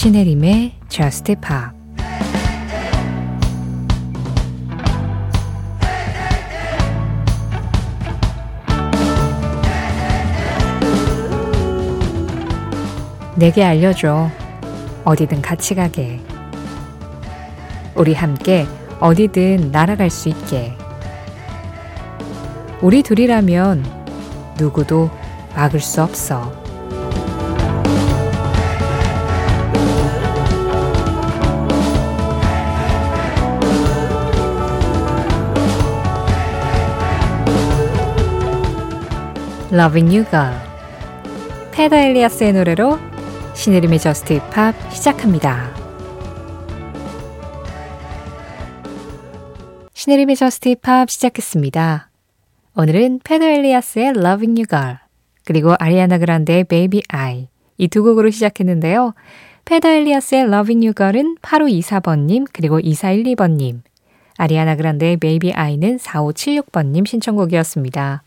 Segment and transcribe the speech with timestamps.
[0.00, 1.76] 신혜림의 Just Pop
[13.36, 14.30] 내게 알려줘.
[15.04, 16.18] 어디든 같이 가게.
[17.94, 18.66] 우리 함께
[19.00, 20.74] 어디든 날아갈 수 있게.
[22.80, 23.84] 우리 둘이라면
[24.56, 25.10] 누구도
[25.54, 26.59] 막을 수 없어.
[39.72, 40.52] Loving You Girl
[41.72, 42.98] Peder Elias의 노래로
[43.54, 45.70] 신혜림의 Just Pop 시작합니다.
[49.94, 52.10] 신혜림의 Just Pop 시작했습니다.
[52.76, 54.96] 오늘은 페더 엘리아스의 Loving You Girl
[55.44, 59.14] 그리고 아리아나 그란데의 Baby I 이 두 곡으로 시작했는데요.
[59.66, 63.82] 페더 엘리아스의 Loving You Girl은 8524번님 그리고 2412번님
[64.36, 68.22] 아리아나 그란데의 Baby I는 4576번님 신청곡이었습니다.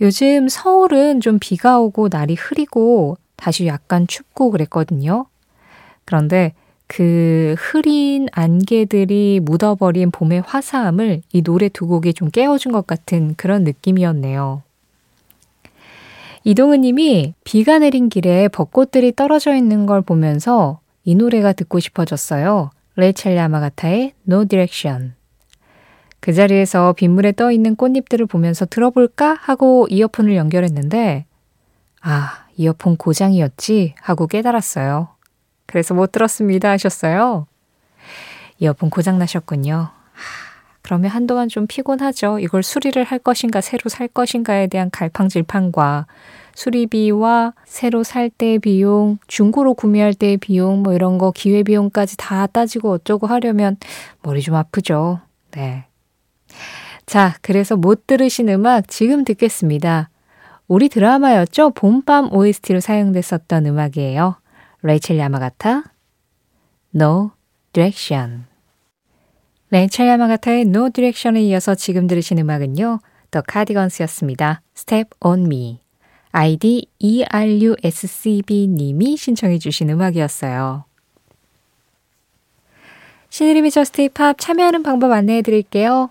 [0.00, 5.26] 요즘 서울은 좀 비가 오고 날이 흐리고 다시 약간 춥고 그랬거든요.
[6.04, 6.52] 그런데
[6.86, 13.64] 그 흐린 안개들이 묻어버린 봄의 화사함을 이 노래 두 곡이 좀 깨워준 것 같은 그런
[13.64, 14.62] 느낌이었네요.
[16.44, 22.70] 이동은 님이 비가 내린 길에 벚꽃들이 떨어져 있는 걸 보면서 이 노래가 듣고 싶어졌어요.
[22.94, 25.15] 레이첼 야마가타의 No Direction.
[26.26, 31.24] 그 자리에서 빗물에 떠 있는 꽃잎들을 보면서 들어볼까 하고 이어폰을 연결했는데,
[32.02, 35.06] 아, 이어폰 고장이었지 하고 깨달았어요.
[35.66, 37.46] 그래서 못 들었습니다 하셨어요.
[38.58, 39.90] 이어폰 고장 나셨군요.
[40.82, 42.40] 그러면 한동안 좀 피곤하죠.
[42.40, 46.08] 이걸 수리를 할 것인가, 새로 살 것인가에 대한 갈팡질팡과
[46.56, 52.90] 수리비와 새로 살 때 비용, 중고로 구매할 때 비용, 뭐 이런 거 기회비용까지 다 따지고
[52.94, 53.76] 어쩌고 하려면
[54.22, 55.20] 머리 좀 아프죠.
[55.52, 55.84] 네.
[57.06, 60.10] 자, 그래서 못 들으신 음악 지금 듣겠습니다.
[60.68, 61.70] 우리 드라마였죠?
[61.70, 64.36] 봄밤 OST로 사용됐었던 음악이에요.
[64.82, 65.84] 레이첼 야마가타,
[66.94, 67.30] No
[67.72, 68.44] Direction.
[69.70, 72.98] 레이첼 야마가타의 No Direction에 이어서 지금 들으신 음악은요.
[73.30, 74.62] The Cardigans였습니다.
[74.76, 75.80] Step on Me.
[76.30, 80.84] 아이디 ERUSCB 님이 신청해 주신 음악이었어요.
[83.30, 86.10] 신혜림의 Just Pop 참여하는 방법 안내해 드릴게요.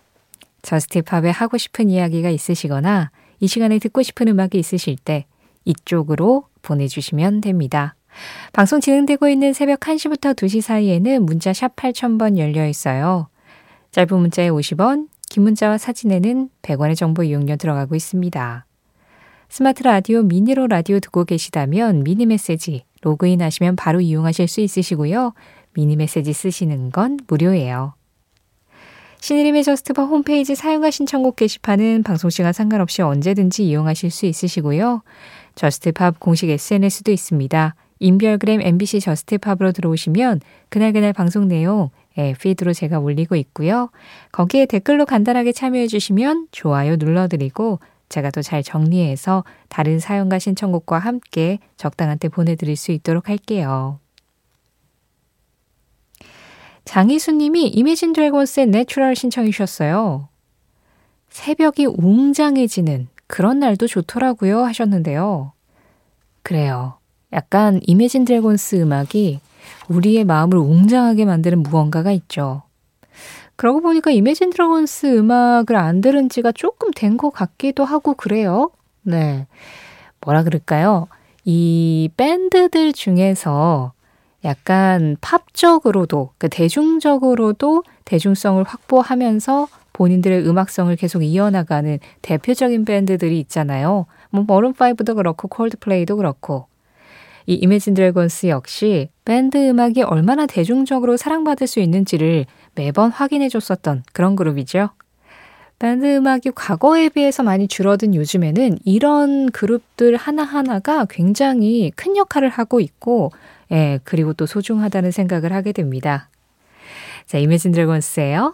[0.66, 5.26] Just Pop에 하고 싶은 이야기가 있으시거나 이 시간에 듣고 싶은 음악이 있으실 때
[5.64, 7.96] 이쪽으로 보내주시면 됩니다.
[8.52, 13.30] 방송 진행되고 있는 새벽 1시부터 2시 사이에는 문자 샵 8000번 열려 있어요.
[13.92, 18.66] 짧은 문자에 50원, 긴 문자와 사진에는 100원의 정보 이용료 들어가고 있습니다.
[19.50, 25.34] 스마트 라디오 mini로 라디오 듣고 계시다면 미니 메시지 로그인 하시면 바로 이용하실 수 있으시고요.
[25.74, 27.94] 미니 메시지 쓰시는 건 무료예요.
[29.19, 35.02] 신혜림의 Just Pop 홈페이지 사연과 신청곡 게시판은 방송시간 상관없이 언제든지 이용하실 수 있으시고요.
[35.56, 37.75] Just Pop 공식 SNS도 있습니다.
[38.00, 43.90] 인별그램 MBC Just Pop으로 들어오시면 그날그날 방송 내용 예, feed로 제가 올리고 있고요.
[44.31, 51.59] 거기에 댓글로 간단하게 참여해 주시면 좋아요 눌러드리고 제가 또 잘 정리해서 다른 사연과 신청곡과 함께
[51.78, 54.00] 적당한 때 보내드릴 수 있도록 할게요.
[56.85, 60.29] 장희수님이 Imagine Dragons의 Natural 신청해 주셨어요.
[61.29, 65.51] 새벽이 웅장해지는 그런 날도 좋더라고요 하셨는데요.
[66.44, 66.97] 그래요.
[67.34, 69.40] 약간 Imagine Dragons 음악이
[69.90, 72.62] 우리의 마음을 웅장하게 만드는 무언가가 있죠.
[73.56, 78.69] 그러고 보니까 Imagine Dragons 음악을 안 들은 지가 조금 된 것 같기도 하고 그래요.
[79.01, 79.47] 네.
[80.22, 81.07] 뭐라 그럴까요?
[81.45, 83.94] 이 밴드들 중에서
[84.45, 94.06] 약간 팝적으로도, 그 대중적으로도 대중성을 확보하면서 본인들의 음악성을 계속 이어나가는 대표적인 밴드들이 있잖아요.
[94.30, 96.68] 뭐 Maroon 5도 그렇고 Coldplay도 그렇고
[97.47, 102.45] 이 Imagine Dragons 역시 밴드 음악이 얼마나 대중적으로 사랑받을 수 있는지를
[102.75, 104.89] 매번 확인해 줬었던 그런 그룹이죠.
[105.77, 113.31] 밴드 음악이 과거에 비해서 많이 줄어든 요즘에는 이런 그룹들 하나하나가 굉장히 큰 역할을 하고 있고
[113.72, 116.30] 예, 그리고 또 소중하다는 생각을 하게 됩니다.
[117.25, 118.54] 자, Imagine Dragons예요.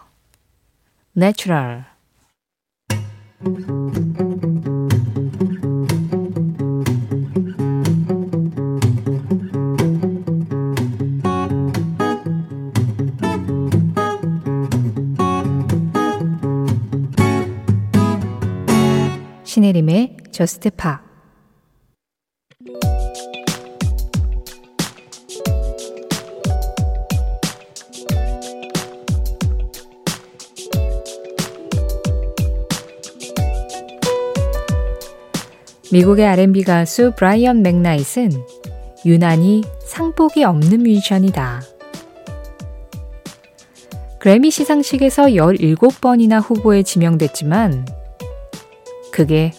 [1.16, 1.84] Natural.
[20.32, 21.12] Just Pop
[35.92, 38.32] 미국의 R&B 가수 Brian McKnight은
[39.06, 41.62] 유난히 상복이 없는 뮤지션이다.
[44.20, 47.86] 그래미 시상식에서 17번이나 후보에 지명됐지만
[49.12, 49.52] 그게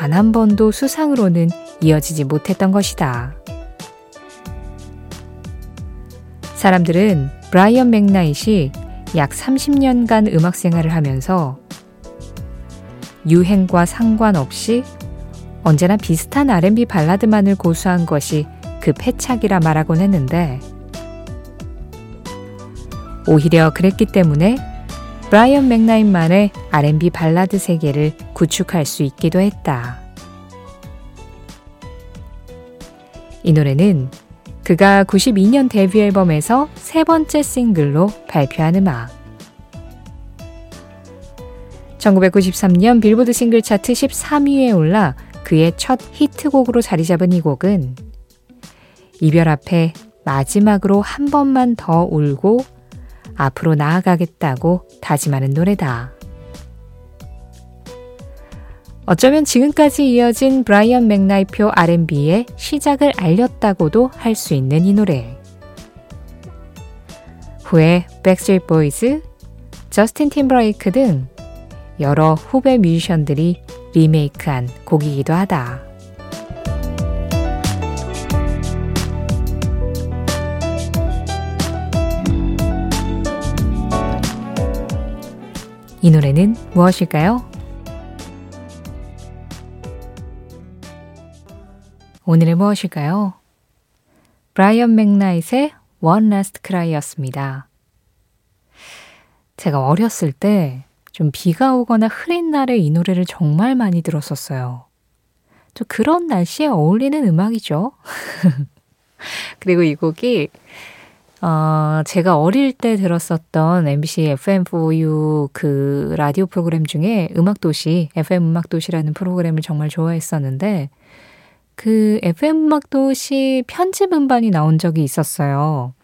[0.00, 1.50] 단 한 번도 수상으로는
[1.82, 3.34] 이어지지 못했던 것이다.
[6.54, 8.72] 사람들은 브라이언 맥나잇이
[9.16, 11.58] 약 30년간 음악 생활을 하면서
[13.28, 14.84] 유행과 상관없이
[15.64, 18.46] 언제나 비슷한 R&B 발라드만을 고수한 것이
[18.80, 20.60] 그 패착이라 말하곤 했는데
[23.28, 24.69] 오히려 그랬기 때문에
[25.30, 30.00] Brian McKnight만의 R&B 발라드 세계를 구축할 수 있기도 했다.
[33.44, 34.10] 이 노래는
[34.64, 39.10] 그가 92년 데뷔 앨범에서 세 번째 싱글로 발표한 음악.
[41.98, 47.94] 1993년 빌보드 싱글 차트 13위에 올라 그의 첫 히트곡으로 자리 잡은 이 곡은
[49.20, 49.92] 이별 앞에
[50.24, 52.79] 마지막으로 한 번만 더 울고
[53.40, 56.12] 앞으로 나아가겠다고 다짐하는 노래다.
[59.06, 65.36] 어쩌면 지금까지 이어진 Brian McKnight표 R&B의 시작을 알렸다고도 할 수 있는 이 노래.
[67.64, 69.22] 후에 Backstreet Boys,
[69.88, 71.26] Justin Timberlake 등
[71.98, 73.62] 여러 후배 뮤지션들이
[73.94, 75.89] 리메이크한 곡이기도 하다.
[86.02, 87.48] 이 노래는 무엇일까요?
[92.24, 93.34] 오늘의 무엇일까요?
[94.54, 97.68] 브라이언 맥나잇의 One Last Cry였습니다.
[99.56, 100.84] 제가 어렸을 때
[101.20, 104.86] 좀 비가 오거나 흐린 날에 이 노래를 정말 많이 들었었어요.
[105.74, 107.92] 좀 그런 날씨에 어울리는 음악이죠.
[109.58, 110.48] 그리고 이 곡이
[111.42, 119.62] 어, 제가 어릴 때 들었었던 MBC FM4U 그 라디오 프로그램 중에 음악도시, FM 음악도시라는 프로그램을
[119.62, 120.90] 정말 좋아했었는데,
[121.76, 125.94] 그 FM 음악도시 편집 음반이 나온 적이 있었어요.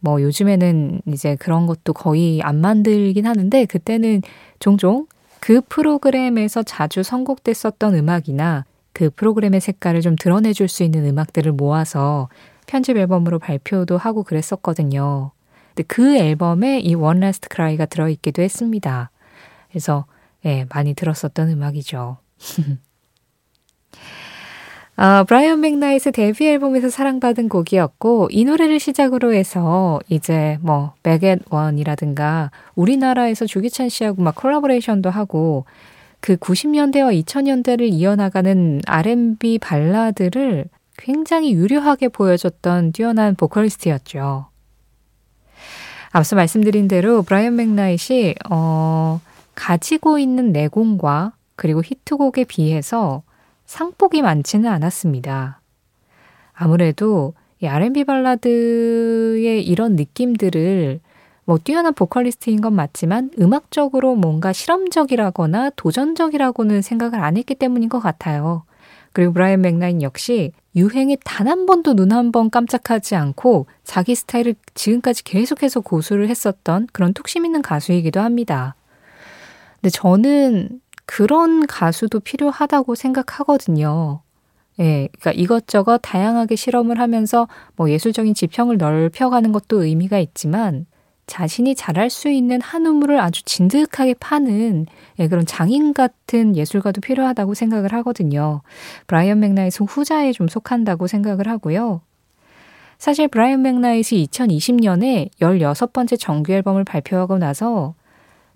[0.00, 4.22] 뭐 요즘에는 이제 그런 것도 거의 안 만들긴 하는데, 그때는
[4.60, 5.06] 종종
[5.40, 8.64] 그 프로그램에서 자주 선곡됐었던 음악이나
[8.94, 12.30] 그 프로그램의 색깔을 좀 드러내줄 수 있는 음악들을 모아서
[12.66, 15.32] 편집 앨범으로 발표도 하고 그랬었거든요.
[15.68, 19.10] 근데 그 앨범에 이 One Last Cry가 들어있기도 했습니다.
[19.68, 20.06] 그래서
[20.44, 22.18] 예, 많이 들었었던 음악이죠.
[24.98, 31.40] 아, 브라이언 맥나잇의 데뷔 앨범에서 사랑받은 곡이었고 이 노래를 시작으로 해서 이제 뭐 Back at
[31.50, 35.66] One이라든가 우리나라에서 조규찬 씨하고 막 콜라보레이션도 하고
[36.20, 40.64] 그 90년대와 2000년대를 이어나가는 R&B 발라드를
[40.98, 44.46] 굉장히 유려하게 보여줬던 뛰어난 보컬리스트였죠.
[46.10, 49.20] 앞서 말씀드린 대로 브라이언 맥나잇이 어,
[49.54, 53.22] 가지고 있는 내공과 그리고 히트곡에 비해서
[53.66, 55.60] 상복이 많지는 않았습니다.
[56.52, 61.00] 아무래도 이 R&B 발라드의 이런 느낌들을
[61.44, 68.64] 뭐 뛰어난 보컬리스트인 건 맞지만 음악적으로 뭔가 실험적이라거나 도전적이라고는 생각을 안 했기 때문인 것 같아요.
[69.16, 74.54] 그리고 브라이언 맥나인 역시 유행에 단 한 번도 눈 한 번 깜짝하지 않고 자기 스타일을
[74.74, 78.74] 지금까지 계속해서 고수를 했었던 그런 뚝심 있는 가수이기도 합니다.
[79.80, 84.20] 근데 저는 그런 가수도 필요하다고 생각하거든요.
[84.80, 90.84] 예, 그러니까 이것저것 다양하게 실험을 하면서 뭐 예술적인 지평을 넓혀가는 것도 의미가 있지만
[91.26, 94.86] 자신이 잘할 수 있는 한 우물을 아주 진득하게 파는
[95.18, 98.62] 예, 그런 장인 같은 예술가도 필요하다고 생각을 하거든요.
[99.08, 102.00] 브라이언 맥나잇은 후자에 좀 속한다고 생각을 하고요.
[102.98, 107.94] 사실 브라이언 맥나잇이 2020년에 16번째 정규 앨범을 발표하고 나서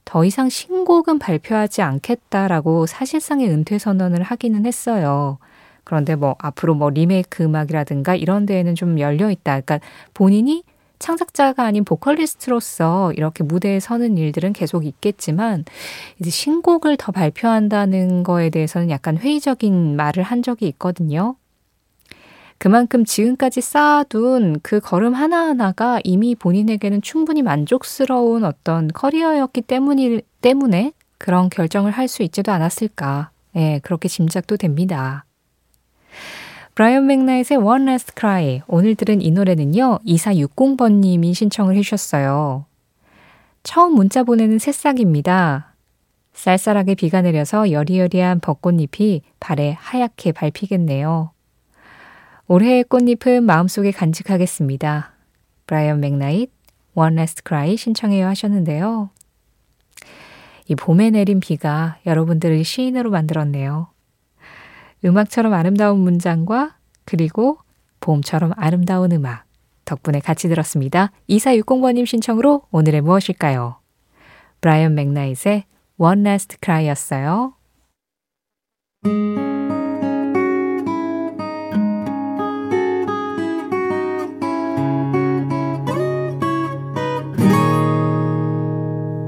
[0.04, 5.38] 더 이상 신곡은 발표하지 않겠다라고 사실상의 은퇴 선언을 하기는 했어요.
[5.84, 9.60] 그런데 뭐 앞으로 뭐 리메이크 음악이라든가 이런 데에는 좀 열려 있다.
[9.60, 9.80] 그러니까
[10.14, 10.62] 본인이
[11.00, 15.64] 창작자가 아닌 보컬리스트로서 이렇게 무대에 서는 일들은 계속 있겠지만
[16.20, 21.34] 이제 신곡을 더 발표한다는 거에 대해서는 약간 회의적인 말을 한 적이 있거든요.
[22.58, 31.48] 그만큼 지금까지 쌓아둔 그 걸음 하나하나가 이미 본인에게는 충분히 만족스러운 어떤 커리어였기 때문이, 때문에 그런
[31.48, 33.30] 결정을 할 수 있지도 않았을까.
[33.56, 35.24] 예, 네, 그렇게 짐작도 됩니다.
[36.80, 38.62] 브라이언 맥나잇의 One Last Cry.
[38.66, 42.64] 오늘 들은 이 노래는요, 2460번님이 신청을 해주셨어요.
[43.62, 45.74] 처음 문자 보내는 새싹입니다.
[46.32, 51.32] 쌀쌀하게 비가 내려서 여리여리한 벚꽃잎이 발에 하얗게 밟히겠네요.
[52.48, 55.12] 올해의 꽃잎은 마음속에 간직하겠습니다.
[55.66, 56.50] 브라이언 맥나잇,
[56.94, 59.10] One Last Cry 신청해요 하셨는데요.
[60.68, 63.88] 이 봄에 내린 비가 여러분들을 시인으로 만들었네요.
[65.04, 67.58] 음악처럼 아름다운 문장과 그리고
[68.00, 69.44] 봄처럼 아름다운 음악
[69.84, 71.10] 덕분에 같이 들었습니다.
[71.28, 73.78] 2460번님 신청으로 오늘의 무엇일까요?
[74.60, 75.64] 브라이언 맥나잇의
[75.98, 77.54] One Last Cry였어요.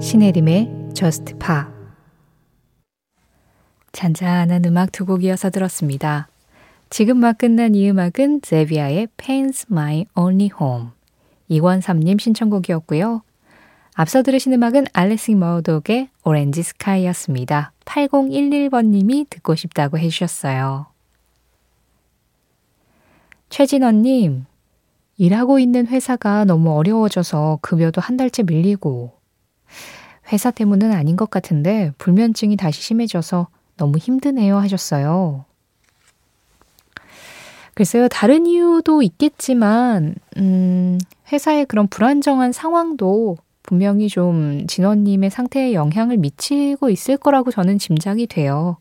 [0.00, 1.81] 신혜림의 Just Pa
[4.02, 6.26] 잔잔한 음악 두 곡 이어서 들었습니다.
[6.90, 10.88] 지금 막 끝난 이 음악은 제비아의 Pain's My Only Home
[11.46, 13.22] 이권삼님 신청곡이었고요.
[13.94, 17.70] 앞서 들으신 음악은 알렉싱 머독의 오렌지 스카이였습니다.
[17.84, 20.86] 8011번님이 듣고 싶다고 해주셨어요.
[23.50, 24.46] 최진원님,
[25.16, 29.12] 일하고 있는 회사가 너무 어려워져서 급여도 한 달째 밀리고,
[30.32, 33.46] 회사 때문은 아닌 것 같은데 불면증이 다시 심해져서
[33.82, 35.44] 너무 힘드네요 하셨어요.
[37.74, 40.98] 글쎄요, 다른 이유도 있겠지만, 음,
[41.32, 48.76] 회사의 그런 불안정한 상황도 분명히 좀 진원님의 상태에 영향을 미치고 있을 거라고 저는 짐작이 돼요.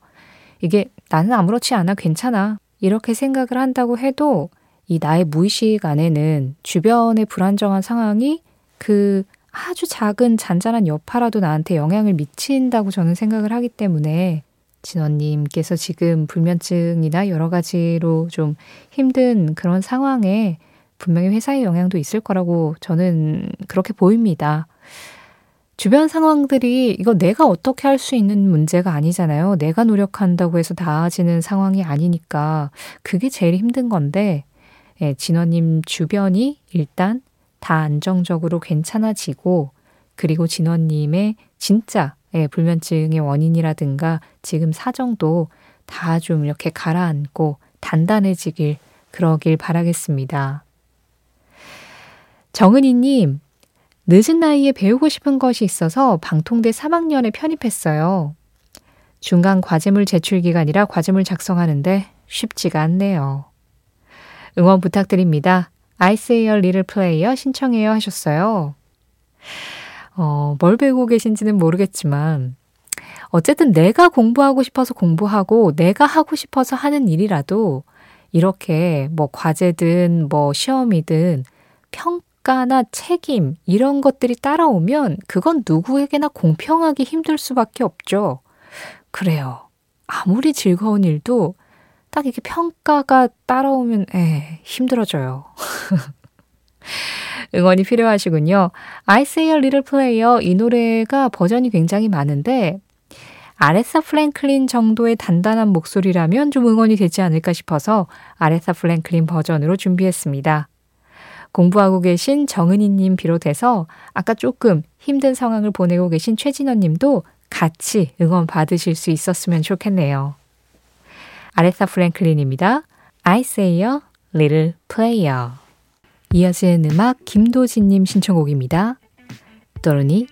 [0.62, 2.60] 이게 나는 아무렇지 않아 괜찮아.
[2.80, 4.50] 이렇게 생각을 한다고 해도
[4.88, 8.42] 이 나의 무의식 안에는 주변의 불안정한 상황이
[8.78, 14.44] 그 아주 작은 잔잔한 여파라도 나한테 영향을 미친다고 저는 생각을 하기 때문에
[14.82, 18.56] 진원님께서 지금 불면증이나 여러 가지로 좀
[18.92, 20.58] 힘든 그런 상황에
[20.98, 24.68] 분명히 회사의 영향도 있을 거라고 저는 그렇게 보입니다.
[25.78, 29.56] 주변 상황들이 이거 내가 어떻게 할 수 있는 문제가 아니잖아요.
[29.56, 32.70] 내가 노력한다고 해서 나아지는 상황이 아니니까
[33.02, 34.44] 그게 제일 힘든 건데
[35.02, 37.22] 예, 진원님 주변이 일단
[37.60, 39.72] 다 안정적으로 괜찮아지고
[40.16, 45.48] 그리고 진원님의 진짜 예, 불면증의 원인이라든가 지금 사정도
[45.86, 48.78] 다 좀 이렇게 가라앉고 단단해지길
[49.12, 50.64] 그러길 바라겠습니다.
[52.54, 53.40] 정은희님,
[54.08, 58.36] 늦은 나이에 배우고 싶은 것이 있어서 방통대 3학년에 편입했어요.
[59.20, 63.46] 중간 과제물 제출 기간이라 과제물 작성하는데 쉽지가 않네요.
[64.58, 65.70] 응원 부탁드립니다.
[65.98, 68.76] 아이스에어 리를 플레이어 신청해요 하셨어요.
[70.16, 72.56] 어, 뭘 배우고 계신지는 모르겠지만,
[73.30, 77.84] 어쨌든 내가 공부하고 싶어서 공부하고 내가 하고 싶어서 하는 일이라도
[78.32, 81.44] 이렇게 뭐 과제든 뭐 시험이든
[81.92, 88.40] 평가나 책임 이런 것들이 따라오면 그건 누구에게나 공평하기 힘들 수밖에 없죠.
[89.12, 89.68] 그래요.
[90.08, 91.56] 아무리 즐거운 일도
[92.10, 95.46] 딱 이렇게 평가가 따라오면 에 힘들어져요.
[97.54, 98.72] 응원이 필요하시군요.
[99.06, 102.80] I Say a Little Prayer 이 노래가 버전이 굉장히 많은데
[103.56, 110.68] 아레사 프랭클린 정도의 단단한 목소리라면 좀 응원이 되지 않을까 싶어서 아레사 프랭클린 버전으로 준비했습니다.
[111.52, 118.96] 공부하고 계신 정은희님 비롯해서 아까 조금 힘든 상황을 보내고 계신 최진원 님도 같이 응원 받으실
[118.96, 120.34] 수 있었으면 좋겠네요.
[121.54, 122.82] 아레사 프랭클린입니다.
[123.24, 124.00] I Say a
[124.34, 125.61] Little Prayer.
[126.34, 129.00] 이어지는 음악 김도진님 신청곡입니다.
[129.82, 130.28] 또르니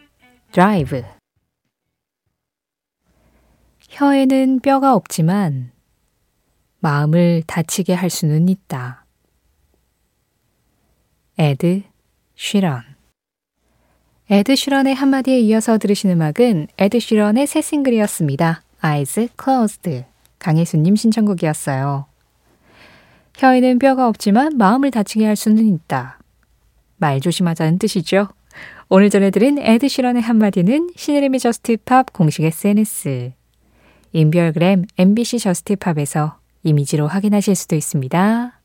[0.51, 1.03] 드라이브
[3.89, 5.71] 혀에는 뼈가 없지만
[6.79, 9.05] 마음을 다치게 할 수는 있다.
[11.37, 11.83] 에드
[12.35, 12.83] 쉬런
[14.29, 18.63] 에드 쉬런의 한마디에 이어서 들으신 음악은 에드 쉬런의 새 싱글이었습니다.
[18.83, 20.05] Eyes Closed
[20.37, 22.08] 강혜수님 신청곡이었어요.
[23.39, 26.19] 혀에는 뼈가 없지만 마음을 다치게 할 수는 있다.
[26.97, 28.27] 말 조심하자는 뜻이죠.
[28.89, 33.31] 오늘 전해드린 에드 시런의 한마디는 신혜림의 Just Pop 공식 SNS,
[34.11, 38.59] 인별그램 MBC Just Pop에서 이미지로 확인하실 수도 있습니다.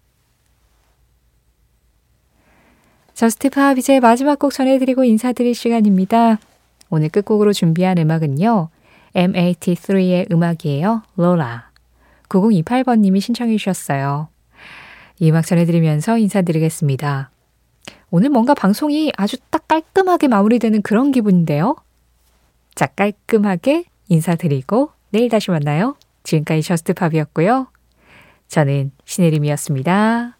[3.14, 6.40] Just Pop 이제 마지막 곡 전해드리고 인사드릴 시간입니다.
[6.90, 8.70] 오늘 끝곡으로 준비한 음악은요.
[9.14, 11.04] M83의 음악이에요.
[11.14, 11.70] Laura.
[12.28, 14.33] 9028번님이 신청해 주셨어요.
[15.18, 17.30] 이 음악 전해드리면서 인사드리겠습니다.
[18.10, 21.76] 오늘 뭔가 방송이 아주 딱 깔끔하게 마무리되는 그런 기분인데요.
[22.74, 25.96] 자, 깔끔하게 인사드리고 내일 다시 만나요.
[26.22, 27.68] 지금까지 Just Pop이었고요.
[28.48, 30.36] 저는 신혜림이었습니다.